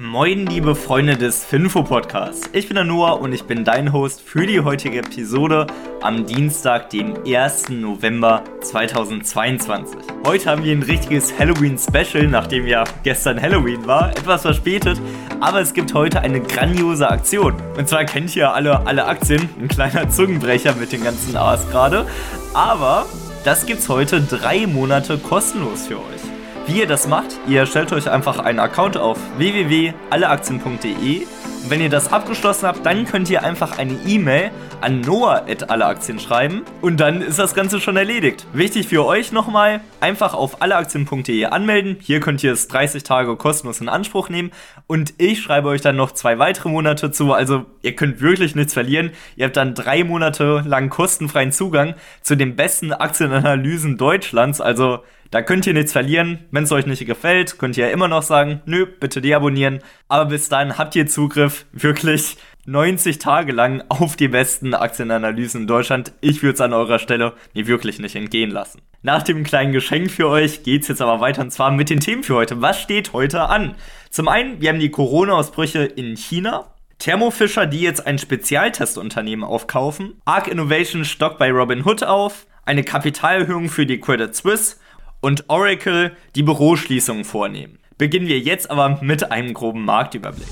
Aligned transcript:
Moin, 0.00 0.46
liebe 0.46 0.76
Freunde 0.76 1.16
des 1.16 1.44
Finfo 1.44 1.82
Podcasts. 1.82 2.48
Ich 2.52 2.68
bin 2.68 2.76
der 2.76 2.84
Noah 2.84 3.20
und 3.20 3.32
ich 3.32 3.42
bin 3.42 3.64
dein 3.64 3.92
Host 3.92 4.20
für 4.20 4.46
die 4.46 4.60
heutige 4.60 4.98
Episode 4.98 5.66
am 6.02 6.24
Dienstag, 6.24 6.90
dem 6.90 7.14
1. 7.26 7.70
November 7.70 8.44
2022. 8.60 9.98
Heute 10.24 10.50
haben 10.50 10.62
wir 10.62 10.70
ein 10.70 10.84
richtiges 10.84 11.36
Halloween-Special, 11.36 12.28
nachdem 12.28 12.68
ja 12.68 12.84
gestern 13.02 13.42
Halloween 13.42 13.88
war. 13.88 14.10
Etwas 14.12 14.42
verspätet, 14.42 15.00
aber 15.40 15.62
es 15.62 15.74
gibt 15.74 15.92
heute 15.94 16.20
eine 16.20 16.40
grandiose 16.42 17.10
Aktion. 17.10 17.54
Und 17.76 17.88
zwar 17.88 18.04
kennt 18.04 18.36
ihr 18.36 18.54
alle, 18.54 18.86
alle 18.86 19.04
Aktien, 19.04 19.48
ein 19.60 19.66
kleiner 19.66 20.08
Zungenbrecher 20.08 20.76
mit 20.76 20.92
den 20.92 21.02
ganzen 21.02 21.36
A's 21.36 21.68
gerade. 21.72 22.06
Aber 22.54 23.06
das 23.42 23.66
gibt's 23.66 23.88
heute 23.88 24.20
drei 24.20 24.68
Monate 24.68 25.18
kostenlos 25.18 25.88
für 25.88 25.96
euch. 25.96 26.27
Wie 26.68 26.80
ihr 26.80 26.86
das 26.86 27.08
macht, 27.08 27.38
ihr 27.48 27.64
stellt 27.64 27.94
euch 27.94 28.10
einfach 28.10 28.40
einen 28.40 28.58
Account 28.58 28.98
auf 28.98 29.16
www.alleaktien.de 29.38 31.22
und 31.62 31.70
wenn 31.70 31.80
ihr 31.80 31.88
das 31.88 32.12
abgeschlossen 32.12 32.66
habt, 32.66 32.84
dann 32.84 33.06
könnt 33.06 33.30
ihr 33.30 33.42
einfach 33.42 33.78
eine 33.78 33.94
E-Mail 34.06 34.50
an 34.82 35.00
noah.alleaktien 35.00 36.20
schreiben 36.20 36.62
und 36.82 37.00
dann 37.00 37.22
ist 37.22 37.38
das 37.38 37.54
Ganze 37.54 37.80
schon 37.80 37.96
erledigt. 37.96 38.46
Wichtig 38.52 38.86
für 38.86 39.06
euch 39.06 39.32
nochmal, 39.32 39.80
einfach 40.00 40.34
auf 40.34 40.60
alleaktien.de 40.60 41.46
anmelden. 41.46 41.96
Hier 42.00 42.20
könnt 42.20 42.44
ihr 42.44 42.52
es 42.52 42.68
30 42.68 43.02
Tage 43.02 43.34
kostenlos 43.36 43.80
in 43.80 43.88
Anspruch 43.88 44.28
nehmen 44.28 44.50
und 44.86 45.14
ich 45.16 45.40
schreibe 45.40 45.68
euch 45.68 45.80
dann 45.80 45.96
noch 45.96 46.12
zwei 46.12 46.38
weitere 46.38 46.68
Monate 46.68 47.10
zu. 47.10 47.32
Also 47.32 47.64
ihr 47.80 47.96
könnt 47.96 48.20
wirklich 48.20 48.54
nichts 48.54 48.74
verlieren. 48.74 49.12
Ihr 49.36 49.46
habt 49.46 49.56
dann 49.56 49.74
drei 49.74 50.04
Monate 50.04 50.62
lang 50.66 50.90
kostenfreien 50.90 51.50
Zugang 51.50 51.94
zu 52.20 52.36
den 52.36 52.56
besten 52.56 52.92
Aktienanalysen 52.92 53.96
Deutschlands. 53.96 54.60
Also 54.60 55.00
da 55.30 55.42
könnt 55.42 55.66
ihr 55.66 55.74
nichts 55.74 55.92
verlieren. 55.92 56.38
Wenn 56.50 56.64
es 56.64 56.72
euch 56.72 56.86
nicht 56.86 57.04
gefällt, 57.04 57.58
könnt 57.58 57.76
ihr 57.76 57.90
immer 57.90 58.08
noch 58.08 58.22
sagen, 58.22 58.62
nö, 58.64 58.86
bitte 58.86 59.20
deabonnieren. 59.20 59.80
Aber 60.08 60.26
bis 60.26 60.48
dahin 60.48 60.78
habt 60.78 60.96
ihr 60.96 61.06
Zugriff 61.06 61.66
wirklich 61.72 62.38
90 62.64 63.18
Tage 63.18 63.52
lang 63.52 63.82
auf 63.88 64.16
die 64.16 64.28
besten 64.28 64.74
Aktienanalysen 64.74 65.62
in 65.62 65.66
Deutschland. 65.66 66.12
Ich 66.20 66.42
würde 66.42 66.54
es 66.54 66.60
an 66.60 66.72
eurer 66.72 66.98
Stelle 66.98 67.34
mir 67.54 67.66
wirklich 67.66 67.98
nicht 67.98 68.14
entgehen 68.14 68.50
lassen. 68.50 68.80
Nach 69.02 69.22
dem 69.22 69.44
kleinen 69.44 69.72
Geschenk 69.72 70.10
für 70.10 70.28
euch 70.28 70.62
geht 70.62 70.82
es 70.82 70.88
jetzt 70.88 71.02
aber 71.02 71.20
weiter 71.20 71.42
und 71.42 71.50
zwar 71.50 71.70
mit 71.70 71.90
den 71.90 72.00
Themen 72.00 72.22
für 72.22 72.34
heute. 72.34 72.60
Was 72.60 72.80
steht 72.80 73.12
heute 73.12 73.42
an? 73.42 73.74
Zum 74.10 74.28
einen, 74.28 74.60
wir 74.60 74.70
haben 74.70 74.80
die 74.80 74.90
Corona-Ausbrüche 74.90 75.84
in 75.84 76.16
China. 76.16 76.74
Thermo 76.98 77.30
Fisher, 77.30 77.66
die 77.66 77.80
jetzt 77.80 78.06
ein 78.06 78.18
Spezialtestunternehmen 78.18 79.44
aufkaufen. 79.44 80.20
Arc 80.24 80.48
Innovation 80.48 81.04
stockt 81.04 81.38
bei 81.38 81.50
Robinhood 81.50 82.02
auf. 82.02 82.46
Eine 82.64 82.82
Kapitalerhöhung 82.82 83.68
für 83.68 83.86
die 83.86 84.00
Credit 84.00 84.34
Suisse 84.34 84.76
und 85.20 85.44
Oracle 85.48 86.16
die 86.34 86.42
Büroschließungen 86.42 87.24
vornehmen. 87.24 87.78
Beginnen 87.96 88.28
wir 88.28 88.38
jetzt 88.38 88.70
aber 88.70 88.98
mit 89.02 89.30
einem 89.32 89.54
groben 89.54 89.84
Marktüberblick. 89.84 90.48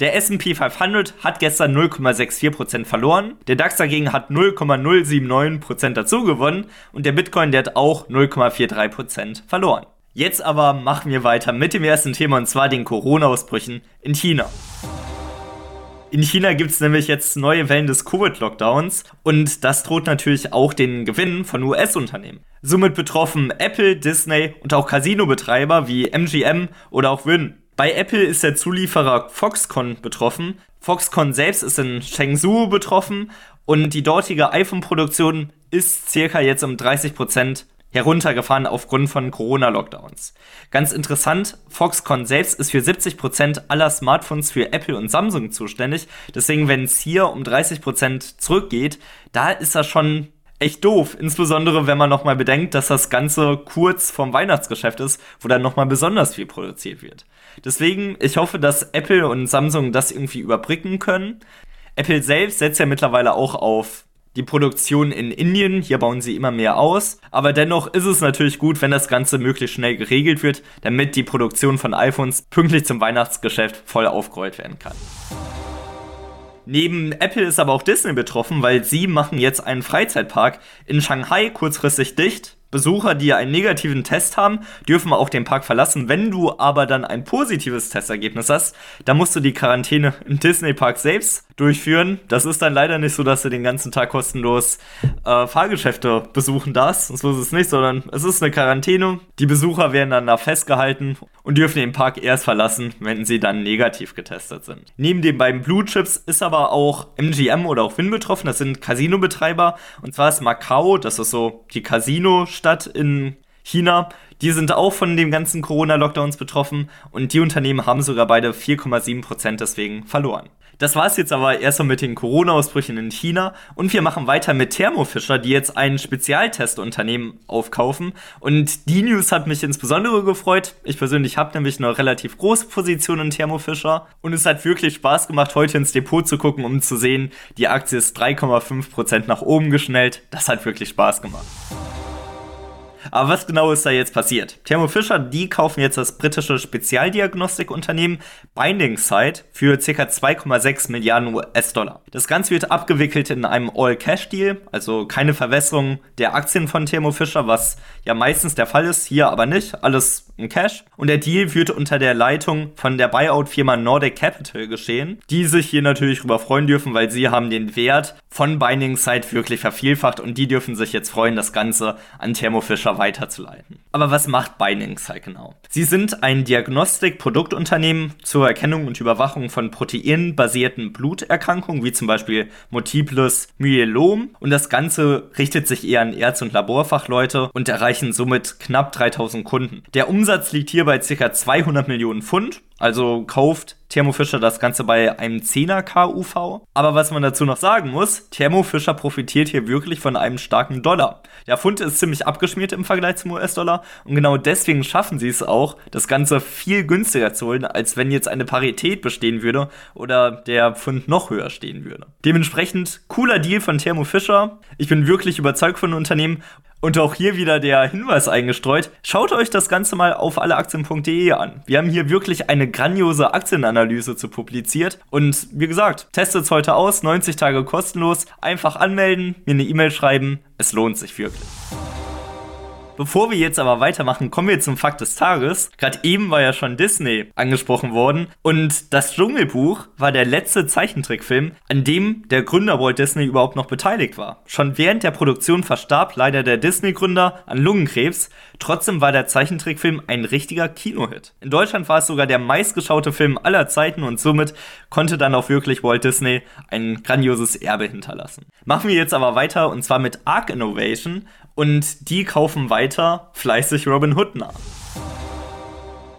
Der 0.00 0.16
SP 0.16 0.56
500 0.56 1.12
hat 1.22 1.40
gestern 1.40 1.76
0,64% 1.76 2.86
verloren, 2.86 3.34
der 3.48 3.56
DAX 3.56 3.76
dagegen 3.76 4.12
hat 4.12 4.30
0,079% 4.30 5.90
dazu 5.90 6.24
gewonnen 6.24 6.66
und 6.92 7.04
der 7.04 7.12
Bitcoin, 7.12 7.52
der 7.52 7.64
hat 7.64 7.76
auch 7.76 8.08
0,43% 8.08 9.42
verloren. 9.46 9.84
Jetzt 10.14 10.42
aber 10.42 10.72
machen 10.72 11.12
wir 11.12 11.22
weiter 11.22 11.52
mit 11.52 11.74
dem 11.74 11.84
ersten 11.84 12.14
Thema 12.14 12.38
und 12.38 12.46
zwar 12.46 12.70
den 12.70 12.84
Corona-Ausbrüchen 12.84 13.82
in 14.00 14.14
China. 14.14 14.46
In 16.12 16.24
China 16.24 16.54
gibt 16.54 16.72
es 16.72 16.80
nämlich 16.80 17.06
jetzt 17.06 17.36
neue 17.36 17.68
Wellen 17.68 17.86
des 17.86 18.04
Covid-Lockdowns 18.04 19.04
und 19.22 19.62
das 19.62 19.84
droht 19.84 20.06
natürlich 20.06 20.52
auch 20.52 20.74
den 20.74 21.04
Gewinnen 21.04 21.44
von 21.44 21.62
US-Unternehmen. 21.62 22.40
Somit 22.62 22.96
betroffen 22.96 23.52
Apple, 23.52 23.94
Disney 23.94 24.54
und 24.60 24.74
auch 24.74 24.88
Casino-Betreiber 24.88 25.86
wie 25.86 26.10
MGM 26.10 26.68
oder 26.90 27.10
auch 27.10 27.26
Wynn. 27.26 27.62
Bei 27.76 27.92
Apple 27.92 28.22
ist 28.24 28.42
der 28.42 28.56
Zulieferer 28.56 29.28
Foxconn 29.30 29.98
betroffen. 30.02 30.58
Foxconn 30.80 31.32
selbst 31.32 31.62
ist 31.62 31.78
in 31.78 32.00
Chengdu 32.00 32.68
betroffen 32.68 33.30
und 33.64 33.94
die 33.94 34.02
dortige 34.02 34.52
iPhone-Produktion 34.52 35.52
ist 35.70 36.10
circa 36.10 36.40
jetzt 36.40 36.64
um 36.64 36.72
30% 36.72 37.66
heruntergefahren 37.90 38.66
aufgrund 38.66 39.10
von 39.10 39.30
Corona-Lockdowns. 39.30 40.34
Ganz 40.70 40.92
interessant, 40.92 41.58
Foxconn 41.68 42.26
selbst 42.26 42.58
ist 42.58 42.70
für 42.70 42.78
70% 42.78 43.64
aller 43.68 43.90
Smartphones 43.90 44.52
für 44.52 44.72
Apple 44.72 44.96
und 44.96 45.10
Samsung 45.10 45.50
zuständig. 45.50 46.08
Deswegen, 46.34 46.68
wenn 46.68 46.84
es 46.84 47.00
hier 47.00 47.28
um 47.28 47.42
30% 47.42 48.38
zurückgeht, 48.38 48.98
da 49.32 49.50
ist 49.50 49.74
das 49.74 49.86
schon 49.86 50.28
echt 50.60 50.84
doof. 50.84 51.16
Insbesondere, 51.18 51.86
wenn 51.86 51.98
man 51.98 52.10
nochmal 52.10 52.36
bedenkt, 52.36 52.74
dass 52.74 52.88
das 52.88 53.10
Ganze 53.10 53.56
kurz 53.64 54.10
vom 54.10 54.32
Weihnachtsgeschäft 54.32 55.00
ist, 55.00 55.20
wo 55.40 55.48
dann 55.48 55.62
nochmal 55.62 55.86
besonders 55.86 56.34
viel 56.34 56.46
produziert 56.46 57.02
wird. 57.02 57.24
Deswegen, 57.64 58.16
ich 58.20 58.36
hoffe, 58.36 58.58
dass 58.58 58.82
Apple 58.92 59.26
und 59.26 59.48
Samsung 59.48 59.90
das 59.90 60.12
irgendwie 60.12 60.40
überbrücken 60.40 60.98
können. 60.98 61.40
Apple 61.96 62.22
selbst 62.22 62.58
setzt 62.58 62.78
ja 62.78 62.86
mittlerweile 62.86 63.34
auch 63.34 63.54
auf 63.54 64.04
die 64.36 64.42
Produktion 64.42 65.12
in 65.12 65.30
Indien. 65.30 65.82
Hier 65.82 65.98
bauen 65.98 66.20
sie 66.20 66.36
immer 66.36 66.50
mehr 66.50 66.76
aus. 66.76 67.18
Aber 67.30 67.52
dennoch 67.52 67.92
ist 67.92 68.04
es 68.04 68.20
natürlich 68.20 68.58
gut, 68.58 68.80
wenn 68.82 68.90
das 68.90 69.08
Ganze 69.08 69.38
möglichst 69.38 69.74
schnell 69.74 69.96
geregelt 69.96 70.42
wird, 70.42 70.62
damit 70.82 71.16
die 71.16 71.22
Produktion 71.22 71.78
von 71.78 71.94
iPhones 71.94 72.42
pünktlich 72.42 72.84
zum 72.84 73.00
Weihnachtsgeschäft 73.00 73.82
voll 73.84 74.06
aufgerollt 74.06 74.58
werden 74.58 74.78
kann. 74.78 74.96
Neben 76.66 77.12
Apple 77.12 77.42
ist 77.42 77.58
aber 77.58 77.72
auch 77.72 77.82
Disney 77.82 78.12
betroffen, 78.12 78.62
weil 78.62 78.84
sie 78.84 79.06
machen 79.06 79.38
jetzt 79.38 79.60
einen 79.66 79.82
Freizeitpark 79.82 80.60
in 80.86 81.00
Shanghai 81.00 81.50
kurzfristig 81.50 82.14
dicht 82.14 82.56
Besucher, 82.70 83.16
die 83.16 83.34
einen 83.34 83.50
negativen 83.50 84.04
Test 84.04 84.36
haben, 84.36 84.60
dürfen 84.88 85.12
auch 85.12 85.28
den 85.28 85.44
Park 85.44 85.64
verlassen. 85.64 86.08
Wenn 86.08 86.30
du 86.30 86.56
aber 86.58 86.86
dann 86.86 87.04
ein 87.04 87.24
positives 87.24 87.90
Testergebnis 87.90 88.48
hast, 88.48 88.76
dann 89.04 89.16
musst 89.16 89.34
du 89.34 89.40
die 89.40 89.52
Quarantäne 89.52 90.14
im 90.26 90.38
Disney 90.38 90.72
Park 90.72 90.98
selbst 90.98 91.46
durchführen. 91.60 92.20
Das 92.28 92.44
ist 92.44 92.62
dann 92.62 92.72
leider 92.72 92.98
nicht 92.98 93.14
so, 93.14 93.22
dass 93.22 93.42
du 93.42 93.48
den 93.48 93.62
ganzen 93.62 93.92
Tag 93.92 94.10
kostenlos 94.10 94.78
äh, 95.24 95.46
Fahrgeschäfte 95.46 96.22
besuchen 96.32 96.72
darfst. 96.72 97.16
So 97.18 97.30
ist 97.32 97.36
es 97.36 97.52
nicht, 97.52 97.70
sondern 97.70 98.04
es 98.12 98.24
ist 98.24 98.42
eine 98.42 98.50
Quarantäne. 98.50 99.20
Die 99.38 99.46
Besucher 99.46 99.92
werden 99.92 100.10
dann 100.10 100.26
da 100.26 100.36
festgehalten 100.36 101.16
und 101.42 101.58
dürfen 101.58 101.78
den 101.78 101.92
Park 101.92 102.22
erst 102.22 102.44
verlassen, 102.44 102.94
wenn 103.00 103.24
sie 103.24 103.40
dann 103.40 103.62
negativ 103.62 104.14
getestet 104.14 104.64
sind. 104.64 104.92
Neben 104.96 105.22
den 105.22 105.38
beiden 105.38 105.62
Blue 105.62 105.84
Chips 105.84 106.16
ist 106.16 106.42
aber 106.42 106.72
auch 106.72 107.08
MGM 107.16 107.66
oder 107.66 107.82
auch 107.82 107.98
Win 107.98 108.10
betroffen. 108.10 108.46
Das 108.46 108.58
sind 108.58 108.80
Casino-Betreiber. 108.80 109.76
Und 110.02 110.14
zwar 110.14 110.30
ist 110.30 110.40
Macau, 110.40 110.98
das 110.98 111.18
ist 111.18 111.30
so 111.30 111.64
die 111.74 111.82
Casino- 111.82 112.46
Stadt 112.46 112.86
in 112.86 113.36
China. 113.62 114.08
Die 114.42 114.52
sind 114.52 114.72
auch 114.72 114.92
von 114.92 115.16
den 115.16 115.30
ganzen 115.30 115.60
Corona-Lockdowns 115.62 116.36
betroffen 116.36 116.88
und 117.10 117.32
die 117.32 117.40
Unternehmen 117.40 117.84
haben 117.84 118.02
sogar 118.02 118.26
beide 118.26 118.52
4,7% 118.52 119.58
deswegen 119.58 120.06
verloren. 120.06 120.48
Das 120.80 120.96
war 120.96 121.04
es 121.04 121.18
jetzt 121.18 121.30
aber 121.30 121.60
erstmal 121.60 121.88
mit 121.88 122.00
den 122.00 122.14
Corona-Ausbrüchen 122.14 122.96
in 122.96 123.10
China 123.10 123.52
und 123.74 123.92
wir 123.92 124.00
machen 124.00 124.26
weiter 124.26 124.54
mit 124.54 124.70
Thermo 124.70 125.04
Fisher, 125.04 125.38
die 125.38 125.50
jetzt 125.50 125.76
ein 125.76 125.98
Spezialtestunternehmen 125.98 127.38
aufkaufen. 127.46 128.14
Und 128.40 128.88
die 128.88 129.02
News 129.02 129.30
hat 129.30 129.46
mich 129.46 129.62
insbesondere 129.62 130.24
gefreut. 130.24 130.74
Ich 130.82 130.96
persönlich 130.96 131.36
habe 131.36 131.52
nämlich 131.52 131.78
eine 131.78 131.98
relativ 131.98 132.38
große 132.38 132.64
Position 132.64 133.20
in 133.20 133.28
Thermo 133.28 133.58
Fisher 133.58 134.06
und 134.22 134.32
es 134.32 134.46
hat 134.46 134.64
wirklich 134.64 134.94
Spaß 134.94 135.28
gemacht, 135.28 135.54
heute 135.54 135.76
ins 135.76 135.92
Depot 135.92 136.26
zu 136.26 136.38
gucken, 136.38 136.64
um 136.64 136.80
zu 136.80 136.96
sehen, 136.96 137.30
die 137.58 137.68
Aktie 137.68 137.98
ist 137.98 138.18
3,5% 138.18 139.24
nach 139.26 139.42
oben 139.42 139.68
geschnellt. 139.68 140.22
Das 140.30 140.48
hat 140.48 140.64
wirklich 140.64 140.88
Spaß 140.88 141.20
gemacht. 141.20 141.44
Aber 143.10 143.28
was 143.28 143.46
genau 143.46 143.72
ist 143.72 143.86
da 143.86 143.90
jetzt 143.90 144.14
passiert? 144.14 144.64
Thermo 144.64 144.88
Fisher, 144.88 145.18
die 145.18 145.48
kaufen 145.48 145.80
jetzt 145.80 145.96
das 145.96 146.18
britische 146.18 146.58
Spezialdiagnostikunternehmen 146.58 148.18
Binding 148.54 148.96
Site 148.96 149.42
für 149.52 149.76
ca. 149.76 150.02
2,6 150.02 150.90
Milliarden 150.90 151.34
US-Dollar. 151.34 152.02
Das 152.10 152.28
Ganze 152.28 152.50
wird 152.50 152.70
abgewickelt 152.70 153.30
in 153.30 153.44
einem 153.44 153.70
All-Cash-Deal, 153.74 154.60
also 154.72 155.06
keine 155.06 155.34
Verwässerung 155.34 155.98
der 156.18 156.34
Aktien 156.34 156.68
von 156.68 156.86
Thermo 156.86 157.12
Fisher, 157.12 157.46
was 157.46 157.76
ja 158.04 158.14
meistens 158.14 158.54
der 158.54 158.66
Fall 158.66 158.84
ist, 158.84 159.06
hier 159.06 159.28
aber 159.28 159.46
nicht, 159.46 159.82
alles 159.82 160.26
in 160.36 160.48
Cash. 160.48 160.84
Und 160.96 161.08
der 161.08 161.18
Deal 161.18 161.54
wird 161.54 161.70
unter 161.70 161.98
der 161.98 162.14
Leitung 162.14 162.72
von 162.74 162.98
der 162.98 163.08
Buyout-Firma 163.08 163.76
Nordic 163.76 164.16
Capital 164.16 164.68
geschehen, 164.68 165.20
die 165.30 165.44
sich 165.44 165.68
hier 165.68 165.82
natürlich 165.82 166.18
darüber 166.18 166.38
freuen 166.38 166.66
dürfen, 166.66 166.94
weil 166.94 167.10
sie 167.10 167.28
haben 167.28 167.50
den 167.50 167.76
Wert 167.76 168.14
von 168.28 168.58
Binding 168.58 168.96
Site 168.96 169.32
wirklich 169.32 169.60
vervielfacht 169.60 170.20
und 170.20 170.38
die 170.38 170.48
dürfen 170.48 170.76
sich 170.76 170.92
jetzt 170.92 171.10
freuen, 171.10 171.36
das 171.36 171.52
Ganze 171.52 171.96
an 172.18 172.34
Thermo 172.34 172.60
Fisher 172.60 172.89
weiterzuleiten. 172.98 173.80
Aber 173.92 174.10
was 174.10 174.26
macht 174.26 174.58
Binding 174.58 174.98
Site 174.98 175.20
genau? 175.20 175.54
Sie 175.68 175.84
sind 175.84 176.22
ein 176.22 176.44
Diagnostik-Produktunternehmen 176.44 178.14
zur 178.22 178.46
Erkennung 178.46 178.86
und 178.86 179.00
Überwachung 179.00 179.50
von 179.50 179.70
proteinbasierten 179.70 180.92
Bluterkrankungen, 180.92 181.84
wie 181.84 181.92
zum 181.92 182.06
Beispiel 182.06 182.48
Multiples 182.70 183.48
Myelom. 183.58 184.30
Und 184.38 184.50
das 184.50 184.68
Ganze 184.68 185.30
richtet 185.38 185.66
sich 185.66 185.86
eher 185.86 186.02
an 186.02 186.12
Ärzte 186.12 186.44
und 186.44 186.52
Laborfachleute 186.52 187.50
und 187.52 187.68
erreichen 187.68 188.12
somit 188.12 188.60
knapp 188.60 188.92
3000 188.92 189.44
Kunden. 189.44 189.82
Der 189.94 190.08
Umsatz 190.08 190.52
liegt 190.52 190.70
hier 190.70 190.84
bei 190.84 190.98
ca. 190.98 191.32
200 191.32 191.88
Millionen 191.88 192.22
Pfund 192.22 192.62
Also 192.80 193.24
kauft 193.26 193.76
Thermo 193.90 194.12
Fischer 194.12 194.38
das 194.38 194.58
Ganze 194.58 194.84
bei 194.84 195.18
einem 195.18 195.38
10er 195.38 195.82
KUV. 195.82 196.62
Aber 196.74 196.94
was 196.94 197.10
man 197.10 197.22
dazu 197.22 197.44
noch 197.44 197.58
sagen 197.58 197.90
muss, 197.90 198.30
Thermo 198.30 198.62
Fischer 198.62 198.94
profitiert 198.94 199.48
hier 199.48 199.68
wirklich 199.68 200.00
von 200.00 200.16
einem 200.16 200.38
starken 200.38 200.82
Dollar. 200.82 201.22
Der 201.46 201.58
Pfund 201.58 201.80
ist 201.80 201.98
ziemlich 201.98 202.26
abgeschmiert 202.26 202.72
im 202.72 202.84
Vergleich 202.84 203.16
zum 203.16 203.32
US-Dollar 203.32 203.82
und 204.04 204.14
genau 204.14 204.36
deswegen 204.36 204.82
schaffen 204.84 205.18
sie 205.18 205.28
es 205.28 205.42
auch, 205.42 205.76
das 205.90 206.08
Ganze 206.08 206.40
viel 206.40 206.84
günstiger 206.84 207.34
zu 207.34 207.46
holen, 207.46 207.64
als 207.64 207.96
wenn 207.96 208.10
jetzt 208.10 208.28
eine 208.28 208.44
Parität 208.44 209.02
bestehen 209.02 209.42
würde 209.42 209.68
oder 209.94 210.30
der 210.30 210.74
Pfund 210.74 211.08
noch 211.08 211.30
höher 211.30 211.50
stehen 211.50 211.84
würde. 211.84 212.06
Dementsprechend 212.24 213.02
cooler 213.08 213.40
Deal 213.40 213.60
von 213.60 213.78
Thermo 213.78 214.04
Fischer. 214.04 214.58
Ich 214.78 214.88
bin 214.88 215.06
wirklich 215.06 215.38
überzeugt 215.38 215.78
von 215.78 215.90
dem 215.90 215.98
Unternehmen 215.98 216.42
und 216.80 216.98
auch 216.98 217.14
hier 217.14 217.36
wieder 217.36 217.60
der 217.60 217.88
Hinweis 217.88 218.28
eingestreut. 218.28 218.90
Schaut 219.02 219.32
euch 219.32 219.50
das 219.50 219.68
Ganze 219.68 219.96
mal 219.96 220.14
auf 220.14 220.40
alleaktien.de 220.40 221.32
an. 221.32 221.62
Wir 221.66 221.78
haben 221.78 221.90
hier 221.90 222.08
wirklich 222.08 222.50
eine 222.50 222.70
grandiose 222.70 223.34
Aktienanalyse 223.34 224.16
zu 224.16 224.28
publiziert. 224.28 224.98
Und 225.10 225.48
wie 225.52 225.68
gesagt, 225.68 226.08
testet 226.12 226.44
es 226.44 226.50
heute 226.50 226.74
aus, 226.74 227.02
90 227.02 227.36
Tage 227.36 227.64
kostenlos. 227.64 228.26
Einfach 228.40 228.76
anmelden, 228.76 229.36
mir 229.46 229.52
eine 229.52 229.64
E-Mail 229.64 229.90
schreiben. 229.90 230.40
Es 230.58 230.72
lohnt 230.72 230.98
sich 230.98 231.16
wirklich. 231.18 231.48
Bevor 233.00 233.30
wir 233.30 233.38
jetzt 233.38 233.58
aber 233.58 233.80
weitermachen, 233.80 234.30
kommen 234.30 234.48
wir 234.48 234.60
zum 234.60 234.76
Fakt 234.76 235.00
des 235.00 235.14
Tages. 235.14 235.70
Gerade 235.78 236.00
eben 236.02 236.28
war 236.30 236.42
ja 236.42 236.52
schon 236.52 236.76
Disney 236.76 237.30
angesprochen 237.34 237.94
worden 237.94 238.26
und 238.42 238.92
das 238.92 239.14
Dschungelbuch 239.14 239.86
war 239.96 240.12
der 240.12 240.26
letzte 240.26 240.66
Zeichentrickfilm, 240.66 241.52
an 241.70 241.82
dem 241.82 242.28
der 242.28 242.42
Gründer 242.42 242.78
Walt 242.78 242.98
Disney 242.98 243.24
überhaupt 243.24 243.56
noch 243.56 243.64
beteiligt 243.64 244.18
war. 244.18 244.42
Schon 244.44 244.76
während 244.76 245.02
der 245.02 245.12
Produktion 245.12 245.62
verstarb 245.62 246.14
leider 246.16 246.42
der 246.42 246.58
Disney-Gründer 246.58 247.42
an 247.46 247.56
Lungenkrebs. 247.56 248.28
Trotzdem 248.58 249.00
war 249.00 249.12
der 249.12 249.26
Zeichentrickfilm 249.26 250.02
ein 250.06 250.26
richtiger 250.26 250.68
Kinohit. 250.68 251.32
In 251.40 251.48
Deutschland 251.48 251.88
war 251.88 252.00
es 252.00 252.06
sogar 252.06 252.26
der 252.26 252.38
meistgeschaute 252.38 253.14
Film 253.14 253.38
aller 253.42 253.66
Zeiten 253.66 254.02
und 254.02 254.20
somit 254.20 254.52
konnte 254.90 255.16
dann 255.16 255.34
auch 255.34 255.48
wirklich 255.48 255.82
Walt 255.82 256.04
Disney 256.04 256.42
ein 256.68 257.02
grandioses 257.02 257.56
Erbe 257.56 257.86
hinterlassen. 257.86 258.44
Machen 258.66 258.88
wir 258.88 258.94
jetzt 258.94 259.14
aber 259.14 259.34
weiter 259.36 259.70
und 259.70 259.82
zwar 259.84 260.00
mit 260.00 260.18
Arc 260.26 260.50
Innovation 260.50 261.24
und 261.60 262.08
die 262.08 262.24
kaufen 262.24 262.70
weiter 262.70 263.28
fleißig 263.34 263.86
Robin 263.86 264.16
Hood 264.16 264.34
nach. 264.34 264.54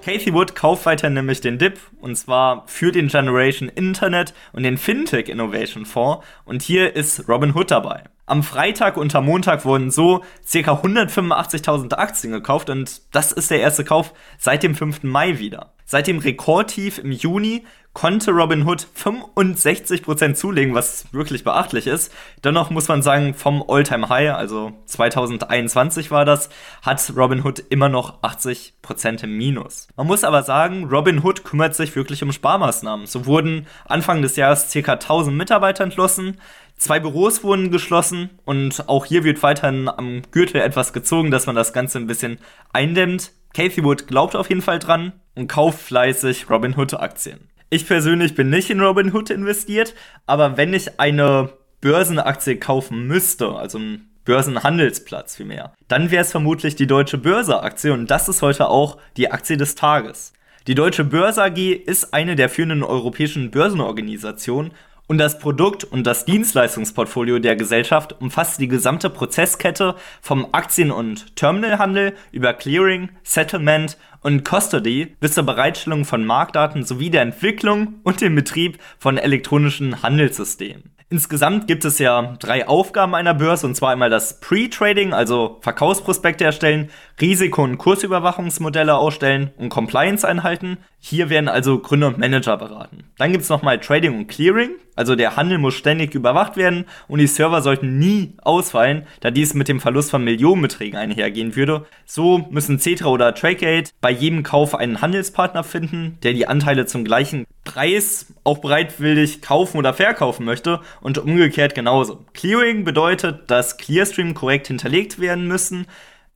Casey 0.06 0.36
Wood 0.36 0.54
kauft 0.54 0.86
weiter 0.86 1.10
nämlich 1.10 1.42
den 1.42 1.58
DIP 1.58 1.80
und 2.00 2.16
zwar 2.16 2.64
für 2.68 2.92
den 2.92 3.08
Generation 3.08 3.68
Internet 3.68 4.36
und 4.54 4.62
den 4.62 4.78
Fintech 4.78 5.30
Innovation 5.30 5.88
Fonds 5.88 6.24
und 6.46 6.62
hier 6.62 6.96
ist 6.96 7.28
Robin 7.28 7.56
Hood 7.56 7.72
dabei. 7.72 8.04
Am 8.28 8.44
Freitag 8.44 8.98
und 8.98 9.16
am 9.16 9.26
Montag 9.26 9.66
wurden 9.66 9.90
so 9.90 10.20
ca. 10.20 10.74
185.000 10.74 11.96
Aktien 11.96 12.34
gekauft 12.34 12.70
und 12.70 13.02
das 13.12 13.32
ist 13.32 13.50
der 13.50 13.62
erste 13.62 13.84
Kauf 13.84 14.14
seit 14.38 14.62
dem 14.62 14.76
5. 14.76 15.02
Mai 15.02 15.40
wieder. 15.40 15.74
Seit 15.92 16.08
dem 16.08 16.20
Rekordtief 16.20 17.00
im 17.00 17.12
Juni 17.12 17.66
konnte 17.92 18.32
Robinhood 18.32 18.88
65% 18.98 20.36
zulegen, 20.36 20.74
was 20.74 21.12
wirklich 21.12 21.44
beachtlich 21.44 21.86
ist. 21.86 22.14
Dennoch 22.46 22.70
muss 22.70 22.88
man 22.88 23.02
sagen, 23.02 23.34
vom 23.34 23.62
Alltime 23.68 24.08
high 24.08 24.32
also 24.32 24.72
2021 24.86 26.10
war 26.10 26.24
das, 26.24 26.50
hat 26.82 27.12
Robinhood 27.18 27.60
immer 27.68 27.90
noch 27.90 28.24
80% 28.24 29.26
im 29.26 29.36
Minus. 29.36 29.90
Man 29.98 30.08
muss 30.08 30.24
aber 30.24 30.44
sagen, 30.44 30.86
Robinhood 30.86 31.44
kümmert 31.44 31.76
sich 31.76 31.94
wirklich 31.94 32.24
um 32.24 32.32
Sparmaßnahmen. 32.32 33.06
So 33.06 33.26
wurden 33.26 33.68
Anfang 33.84 34.22
des 34.22 34.38
Jahres 34.38 34.72
ca. 34.72 34.94
1000 34.94 35.36
Mitarbeiter 35.36 35.84
entschlossen, 35.84 36.38
Zwei 36.78 37.00
Büros 37.00 37.44
wurden 37.44 37.70
geschlossen 37.70 38.32
und 38.44 38.90
auch 38.90 39.06
hier 39.06 39.24
wird 39.24 39.44
weiterhin 39.44 39.88
am 39.88 40.24
Gürtel 40.32 40.62
etwas 40.62 40.94
gezogen, 40.94 41.30
dass 41.30 41.46
man 41.46 41.56
das 41.56 41.74
Ganze 41.74 42.00
ein 42.00 42.08
bisschen 42.08 42.40
eindämmt. 42.74 43.34
Casey 43.54 43.84
Wood 43.84 44.08
glaubt 44.08 44.36
auf 44.36 44.50
jeden 44.50 44.64
Fall 44.64 44.80
dran 44.80 45.14
und 45.36 45.48
kauft 45.48 45.80
fleißig 45.80 46.50
Robinhood 46.50 46.94
Aktien. 46.94 47.50
Ich 47.70 47.88
persönlich 47.88 48.36
bin 48.36 48.50
nicht 48.50 48.70
in 48.70 48.82
Robinhood 48.82 49.30
investiert, 49.30 49.94
aber 50.26 50.58
wenn 50.58 50.74
ich 50.74 51.00
eine 51.00 51.50
Börsenaktie 51.80 52.58
kaufen 52.58 53.08
müsste, 53.08 53.56
also 53.56 53.78
einen 53.78 54.10
Börsenhandelsplatz 54.26 55.38
vielmehr, 55.38 55.74
dann 55.88 56.12
wäre 56.12 56.22
es 56.22 56.32
vermutlich 56.32 56.76
die 56.76 56.88
Deutsche 56.88 57.18
Börse-Aktie 57.18 57.94
und 57.94 58.12
das 58.12 58.30
ist 58.30 58.42
heute 58.42 58.68
auch 58.68 58.98
die 59.18 59.32
Aktie 59.32 59.58
des 59.58 59.76
Tages. 59.76 60.34
Die 60.68 60.76
Deutsche 60.76 61.04
Börse 61.04 61.44
AG 61.44 61.58
ist 61.58 62.14
eine 62.14 62.36
der 62.36 62.50
führenden 62.50 62.84
europäischen 62.84 63.50
Börsenorganisationen 63.50 64.74
und 65.12 65.18
das 65.18 65.40
Produkt- 65.40 65.84
und 65.84 66.08
das 66.08 66.24
Dienstleistungsportfolio 66.24 67.40
der 67.40 67.58
Gesellschaft 67.58 68.16
umfasst 68.22 68.62
die 68.62 68.70
gesamte 68.70 69.10
Prozesskette 69.10 69.96
vom 70.22 70.48
Aktien- 70.54 70.90
und 70.90 71.36
Terminalhandel 71.36 72.14
über 72.32 72.54
Clearing, 72.54 73.10
Settlement 73.22 73.98
und 74.22 74.48
Custody 74.48 75.18
bis 75.20 75.34
zur 75.34 75.44
Bereitstellung 75.44 76.06
von 76.06 76.24
Marktdaten 76.24 76.86
sowie 76.86 77.10
der 77.10 77.24
Entwicklung 77.24 77.96
und 78.04 78.22
dem 78.22 78.36
Betrieb 78.36 78.80
von 79.00 79.18
elektronischen 79.18 80.02
Handelssystemen. 80.02 80.96
Insgesamt 81.10 81.68
gibt 81.68 81.84
es 81.84 82.00
ja 82.00 82.38
drei 82.40 82.70
Aufgaben 82.70 83.14
einer 83.14 83.34
Börse, 83.34 83.68
und 83.68 83.76
zwar 83.76 83.92
einmal 83.92 84.10
das 84.10 84.40
Pre-Trading, 84.40 85.14
also 85.14 85.58
Verkaufsprospekte 85.60 86.46
erstellen, 86.46 86.90
Risiko- 87.22 87.64
und 87.64 87.78
Kursüberwachungsmodelle 87.78 88.96
ausstellen 88.96 89.52
und 89.58 89.70
Compliance 89.70 90.28
einhalten. 90.28 90.78
Hier 91.00 91.30
werden 91.30 91.48
also 91.48 91.80
Gründer 91.80 92.08
und 92.08 92.18
Manager 92.18 92.58
beraten. 92.58 93.04
Dann 93.18 93.32
gibt 93.32 93.44
es 93.44 93.50
nochmal 93.50 93.80
Trading 93.80 94.18
und 94.18 94.28
Clearing, 94.28 94.72
also 94.96 95.16
der 95.16 95.36
Handel 95.36 95.58
muss 95.58 95.76
ständig 95.76 96.14
überwacht 96.16 96.58
werden 96.58 96.86
und 97.08 97.20
die 97.20 97.28
Server 97.28 97.62
sollten 97.62 97.98
nie 97.98 98.34
ausfallen, 98.42 99.08
da 99.22 99.32
dies 99.32 99.54
mit 99.54 99.68
dem 99.68 99.80
Verlust 99.80 100.12
von 100.12 100.24
Millionenbeträgen 100.24 101.00
einhergehen 101.00 101.56
würde. 101.56 101.86
So 102.06 102.46
müssen 102.50 102.80
Cetra 102.80 103.08
oder 103.08 103.34
Tradegate 103.34 103.92
bei 104.02 104.12
jedem 104.12 104.44
Kauf 104.44 104.76
einen 104.76 105.02
Handelspartner 105.02 105.64
finden, 105.64 106.18
der 106.24 106.34
die 106.34 106.48
Anteile 106.48 106.86
zum 106.86 107.04
gleichen 107.04 107.46
Preis 107.64 108.34
auch 108.44 108.60
bereitwillig 108.60 109.42
kaufen 109.42 109.78
oder 109.78 109.94
verkaufen 109.94 110.46
möchte 110.46 110.82
und 111.00 111.18
umgekehrt 111.18 111.74
genauso. 111.74 112.26
Clearing 112.34 112.84
bedeutet, 112.84 113.50
dass 113.50 113.78
Clearstream 113.78 114.34
korrekt 114.34 114.68
hinterlegt 114.68 115.20
werden 115.20 115.48
müssen, 115.48 115.86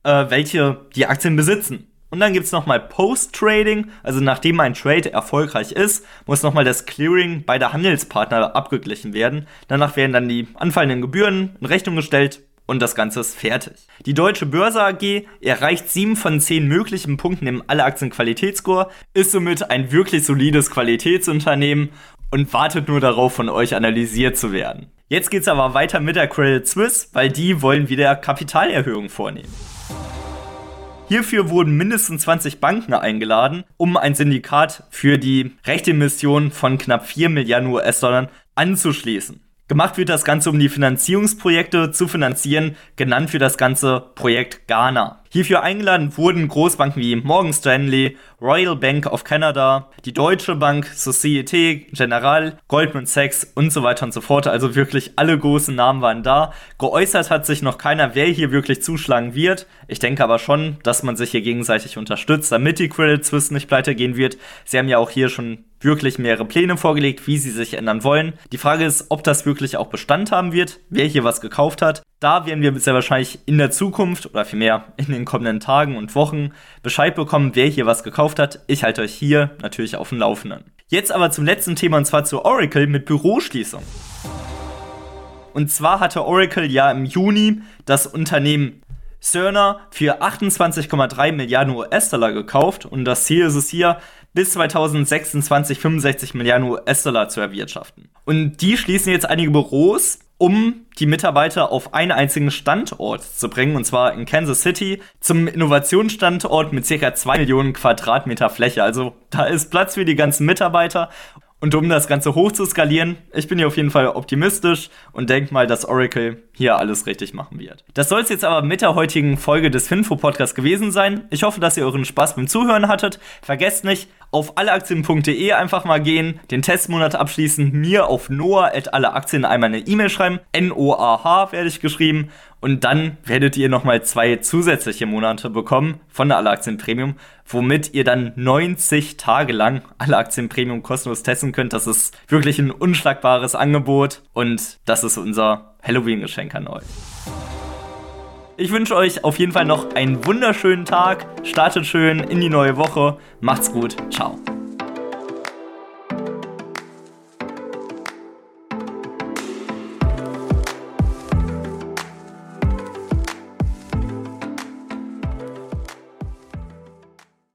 äh, 0.06 0.30
welche 0.30 0.78
die 0.94 1.06
Aktien 1.06 1.36
besitzen. 1.36 1.90
Und 2.08 2.20
dann 2.20 2.32
gibt 2.32 2.46
es 2.46 2.52
nochmal 2.52 2.78
Post-Trading, 2.80 3.88
also 4.04 4.20
nachdem 4.20 4.60
ein 4.60 4.74
Trade 4.74 5.12
erfolgreich 5.12 5.72
ist, 5.72 6.06
muss 6.24 6.44
nochmal 6.44 6.64
das 6.64 6.86
Clearing 6.86 7.42
bei 7.44 7.58
der 7.58 7.72
Handelspartner 7.72 8.54
abgeglichen 8.54 9.12
werden. 9.12 9.48
Danach 9.66 9.96
werden 9.96 10.12
dann 10.12 10.28
die 10.28 10.46
anfallenden 10.54 11.00
Gebühren 11.00 11.56
in 11.60 11.66
Rechnung 11.66 11.96
gestellt 11.96 12.42
und 12.66 12.80
das 12.80 12.94
Ganze 12.94 13.20
ist 13.20 13.36
fertig. 13.36 13.74
Die 14.06 14.14
Deutsche 14.14 14.46
Börse 14.46 14.82
AG 14.82 15.26
erreicht 15.40 15.90
7 15.90 16.14
von 16.14 16.40
10 16.40 16.68
möglichen 16.68 17.16
Punkten 17.16 17.48
im 17.48 17.62
Alle-Aktien-Qualitätsscore, 17.66 18.88
ist 19.12 19.32
somit 19.32 19.70
ein 19.70 19.90
wirklich 19.90 20.24
solides 20.24 20.70
Qualitätsunternehmen 20.70 21.90
und 22.30 22.52
wartet 22.52 22.86
nur 22.88 23.00
darauf, 23.00 23.34
von 23.34 23.48
euch 23.48 23.74
analysiert 23.74 24.36
zu 24.36 24.52
werden. 24.52 24.86
Jetzt 25.08 25.30
geht's 25.30 25.48
aber 25.48 25.74
weiter 25.74 26.00
mit 26.00 26.16
der 26.16 26.28
Credit 26.28 26.66
Suisse, 26.66 27.08
weil 27.12 27.30
die 27.30 27.62
wollen 27.62 27.88
wieder 27.88 28.14
Kapitalerhöhungen 28.16 29.08
vornehmen. 29.08 29.52
Hierfür 31.08 31.50
wurden 31.50 31.76
mindestens 31.76 32.22
20 32.22 32.58
Banken 32.58 32.92
eingeladen, 32.92 33.62
um 33.76 33.96
ein 33.96 34.16
Syndikat 34.16 34.82
für 34.90 35.18
die 35.18 35.52
Rechtemission 35.64 36.50
von 36.50 36.78
knapp 36.78 37.06
4 37.06 37.28
Milliarden 37.28 37.68
US-Dollar 37.70 38.28
anzuschließen. 38.56 39.40
Gemacht 39.68 39.98
wird 39.98 40.08
das 40.08 40.24
Ganze, 40.24 40.50
um 40.50 40.58
die 40.58 40.68
Finanzierungsprojekte 40.68 41.92
zu 41.92 42.08
finanzieren, 42.08 42.76
genannt 42.96 43.30
für 43.30 43.38
das 43.38 43.56
ganze 43.56 44.00
Projekt 44.16 44.66
Ghana. 44.66 45.20
Hierfür 45.36 45.62
eingeladen 45.62 46.16
wurden 46.16 46.48
Großbanken 46.48 47.02
wie 47.02 47.14
Morgan 47.14 47.52
Stanley, 47.52 48.16
Royal 48.40 48.74
Bank 48.74 49.04
of 49.04 49.22
Canada, 49.22 49.90
die 50.06 50.14
Deutsche 50.14 50.54
Bank, 50.54 50.86
Societe 50.94 51.76
Generale, 51.92 52.56
Goldman 52.68 53.04
Sachs 53.04 53.52
und 53.54 53.70
so 53.70 53.82
weiter 53.82 54.06
und 54.06 54.14
so 54.14 54.22
fort. 54.22 54.46
Also 54.46 54.74
wirklich 54.74 55.12
alle 55.16 55.38
großen 55.38 55.74
Namen 55.74 56.00
waren 56.00 56.22
da. 56.22 56.54
Geäußert 56.78 57.28
hat 57.28 57.44
sich 57.44 57.60
noch 57.60 57.76
keiner, 57.76 58.14
wer 58.14 58.24
hier 58.28 58.50
wirklich 58.50 58.82
zuschlagen 58.82 59.34
wird. 59.34 59.66
Ich 59.88 59.98
denke 59.98 60.24
aber 60.24 60.38
schon, 60.38 60.78
dass 60.84 61.02
man 61.02 61.16
sich 61.16 61.32
hier 61.32 61.42
gegenseitig 61.42 61.98
unterstützt, 61.98 62.50
damit 62.50 62.78
die 62.78 62.88
Credit 62.88 63.22
Suisse 63.22 63.52
nicht 63.52 63.68
pleite 63.68 63.94
gehen 63.94 64.16
wird. 64.16 64.38
Sie 64.64 64.78
haben 64.78 64.88
ja 64.88 64.96
auch 64.96 65.10
hier 65.10 65.28
schon 65.28 65.64
wirklich 65.80 66.18
mehrere 66.18 66.46
Pläne 66.46 66.78
vorgelegt, 66.78 67.26
wie 67.26 67.36
sie 67.36 67.50
sich 67.50 67.74
ändern 67.74 68.04
wollen. 68.04 68.32
Die 68.52 68.58
Frage 68.58 68.86
ist, 68.86 69.06
ob 69.10 69.22
das 69.22 69.44
wirklich 69.44 69.76
auch 69.76 69.88
Bestand 69.88 70.32
haben 70.32 70.52
wird, 70.52 70.80
wer 70.88 71.04
hier 71.04 71.24
was 71.24 71.42
gekauft 71.42 71.82
hat. 71.82 72.02
Da 72.18 72.46
werden 72.46 72.62
wir 72.62 72.78
sehr 72.80 72.94
wahrscheinlich 72.94 73.40
in 73.44 73.58
der 73.58 73.70
Zukunft 73.70 74.24
oder 74.24 74.46
vielmehr 74.46 74.86
in 74.96 75.12
den 75.12 75.26
kommenden 75.26 75.60
Tagen 75.60 75.98
und 75.98 76.14
Wochen 76.14 76.52
Bescheid 76.82 77.14
bekommen, 77.14 77.50
wer 77.52 77.66
hier 77.66 77.84
was 77.84 78.04
gekauft 78.04 78.38
hat. 78.38 78.60
Ich 78.68 78.84
halte 78.84 79.02
euch 79.02 79.12
hier 79.12 79.50
natürlich 79.60 79.96
auf 79.96 80.08
dem 80.08 80.18
Laufenden. 80.18 80.64
Jetzt 80.88 81.12
aber 81.12 81.30
zum 81.30 81.44
letzten 81.44 81.76
Thema 81.76 81.98
und 81.98 82.06
zwar 82.06 82.24
zu 82.24 82.42
Oracle 82.42 82.86
mit 82.86 83.04
Büroschließung. 83.04 83.82
Und 85.52 85.70
zwar 85.70 86.00
hatte 86.00 86.24
Oracle 86.24 86.64
ja 86.64 86.90
im 86.90 87.04
Juni 87.04 87.60
das 87.84 88.06
Unternehmen 88.06 88.80
Cerner 89.20 89.80
für 89.90 90.22
28,3 90.22 91.32
Milliarden 91.32 91.74
US-Dollar 91.74 92.32
gekauft 92.32 92.86
und 92.86 93.04
das 93.04 93.24
Ziel 93.24 93.44
ist 93.44 93.56
es 93.56 93.68
hier, 93.68 93.98
bis 94.32 94.52
2026 94.52 95.80
65 95.80 96.34
Milliarden 96.34 96.68
US-Dollar 96.68 97.28
zu 97.28 97.40
erwirtschaften. 97.40 98.08
Und 98.24 98.62
die 98.62 98.78
schließen 98.78 99.12
jetzt 99.12 99.28
einige 99.28 99.50
Büros 99.50 100.20
um 100.38 100.86
die 100.98 101.06
Mitarbeiter 101.06 101.72
auf 101.72 101.94
einen 101.94 102.12
einzigen 102.12 102.50
Standort 102.50 103.22
zu 103.22 103.48
bringen, 103.48 103.76
und 103.76 103.84
zwar 103.84 104.12
in 104.12 104.26
Kansas 104.26 104.62
City, 104.62 105.00
zum 105.20 105.46
Innovationsstandort 105.46 106.72
mit 106.72 106.86
ca. 106.88 107.14
2 107.14 107.38
Millionen 107.38 107.72
Quadratmeter 107.72 108.50
Fläche. 108.50 108.82
Also 108.82 109.14
da 109.30 109.44
ist 109.44 109.70
Platz 109.70 109.94
für 109.94 110.04
die 110.04 110.16
ganzen 110.16 110.46
Mitarbeiter. 110.46 111.10
Und 111.58 111.74
um 111.74 111.88
das 111.88 112.06
Ganze 112.06 112.34
hoch 112.34 112.52
zu 112.52 112.66
skalieren, 112.66 113.16
ich 113.32 113.48
bin 113.48 113.56
hier 113.56 113.66
auf 113.66 113.78
jeden 113.78 113.90
Fall 113.90 114.08
optimistisch 114.08 114.90
und 115.12 115.30
denke 115.30 115.54
mal, 115.54 115.66
dass 115.66 115.86
Oracle 115.86 116.42
hier 116.52 116.78
alles 116.78 117.06
richtig 117.06 117.32
machen 117.32 117.58
wird. 117.58 117.82
Das 117.94 118.10
soll 118.10 118.20
es 118.20 118.28
jetzt 118.28 118.44
aber 118.44 118.60
mit 118.60 118.82
der 118.82 118.94
heutigen 118.94 119.38
Folge 119.38 119.70
des 119.70 119.88
Finfo-Podcasts 119.88 120.54
gewesen 120.54 120.92
sein. 120.92 121.24
Ich 121.30 121.44
hoffe, 121.44 121.58
dass 121.58 121.78
ihr 121.78 121.84
euren 121.86 122.04
Spaß 122.04 122.36
beim 122.36 122.46
Zuhören 122.46 122.88
hattet. 122.88 123.20
Vergesst 123.40 123.84
nicht, 123.84 124.08
auf 124.30 124.58
alleaktien.de 124.58 125.52
einfach 125.52 125.86
mal 125.86 126.00
gehen, 126.02 126.40
den 126.50 126.60
Testmonat 126.60 127.14
abschließen, 127.14 127.72
mir 127.72 128.06
auf 128.06 128.28
noah.alleaktien 128.28 129.46
einmal 129.46 129.68
eine 129.70 129.78
E-Mail 129.78 130.10
schreiben. 130.10 130.40
N-O-A-H 130.52 131.52
werde 131.52 131.68
ich 131.68 131.80
geschrieben. 131.80 132.28
Und 132.66 132.82
dann 132.82 133.16
werdet 133.24 133.56
ihr 133.56 133.68
nochmal 133.68 134.02
zwei 134.02 134.38
zusätzliche 134.38 135.06
Monate 135.06 135.50
bekommen 135.50 136.00
von 136.08 136.26
der 136.26 136.36
Alleaktien 136.36 136.78
Premium, 136.78 137.14
womit 137.46 137.94
ihr 137.94 138.02
dann 138.02 138.32
90 138.34 139.16
Tage 139.16 139.52
lang 139.52 139.82
alle 139.98 140.16
Aktien 140.16 140.48
Premium 140.48 140.82
kostenlos 140.82 141.22
testen 141.22 141.52
könnt. 141.52 141.72
Das 141.72 141.86
ist 141.86 142.18
wirklich 142.26 142.58
ein 142.58 142.72
unschlagbares 142.72 143.54
Angebot 143.54 144.22
und 144.32 144.78
das 144.84 145.04
ist 145.04 145.16
unser 145.16 145.76
Halloween-Geschenk 145.80 146.56
an 146.56 146.66
euch. 146.66 146.82
Ich 148.56 148.72
wünsche 148.72 148.96
euch 148.96 149.22
auf 149.22 149.38
jeden 149.38 149.52
Fall 149.52 149.64
noch 149.64 149.94
einen 149.94 150.26
wunderschönen 150.26 150.86
Tag. 150.86 151.24
Startet 151.44 151.86
schön 151.86 152.18
in 152.18 152.40
die 152.40 152.50
neue 152.50 152.76
Woche. 152.76 153.16
Macht's 153.40 153.70
gut. 153.70 153.94
Ciao. 154.10 154.40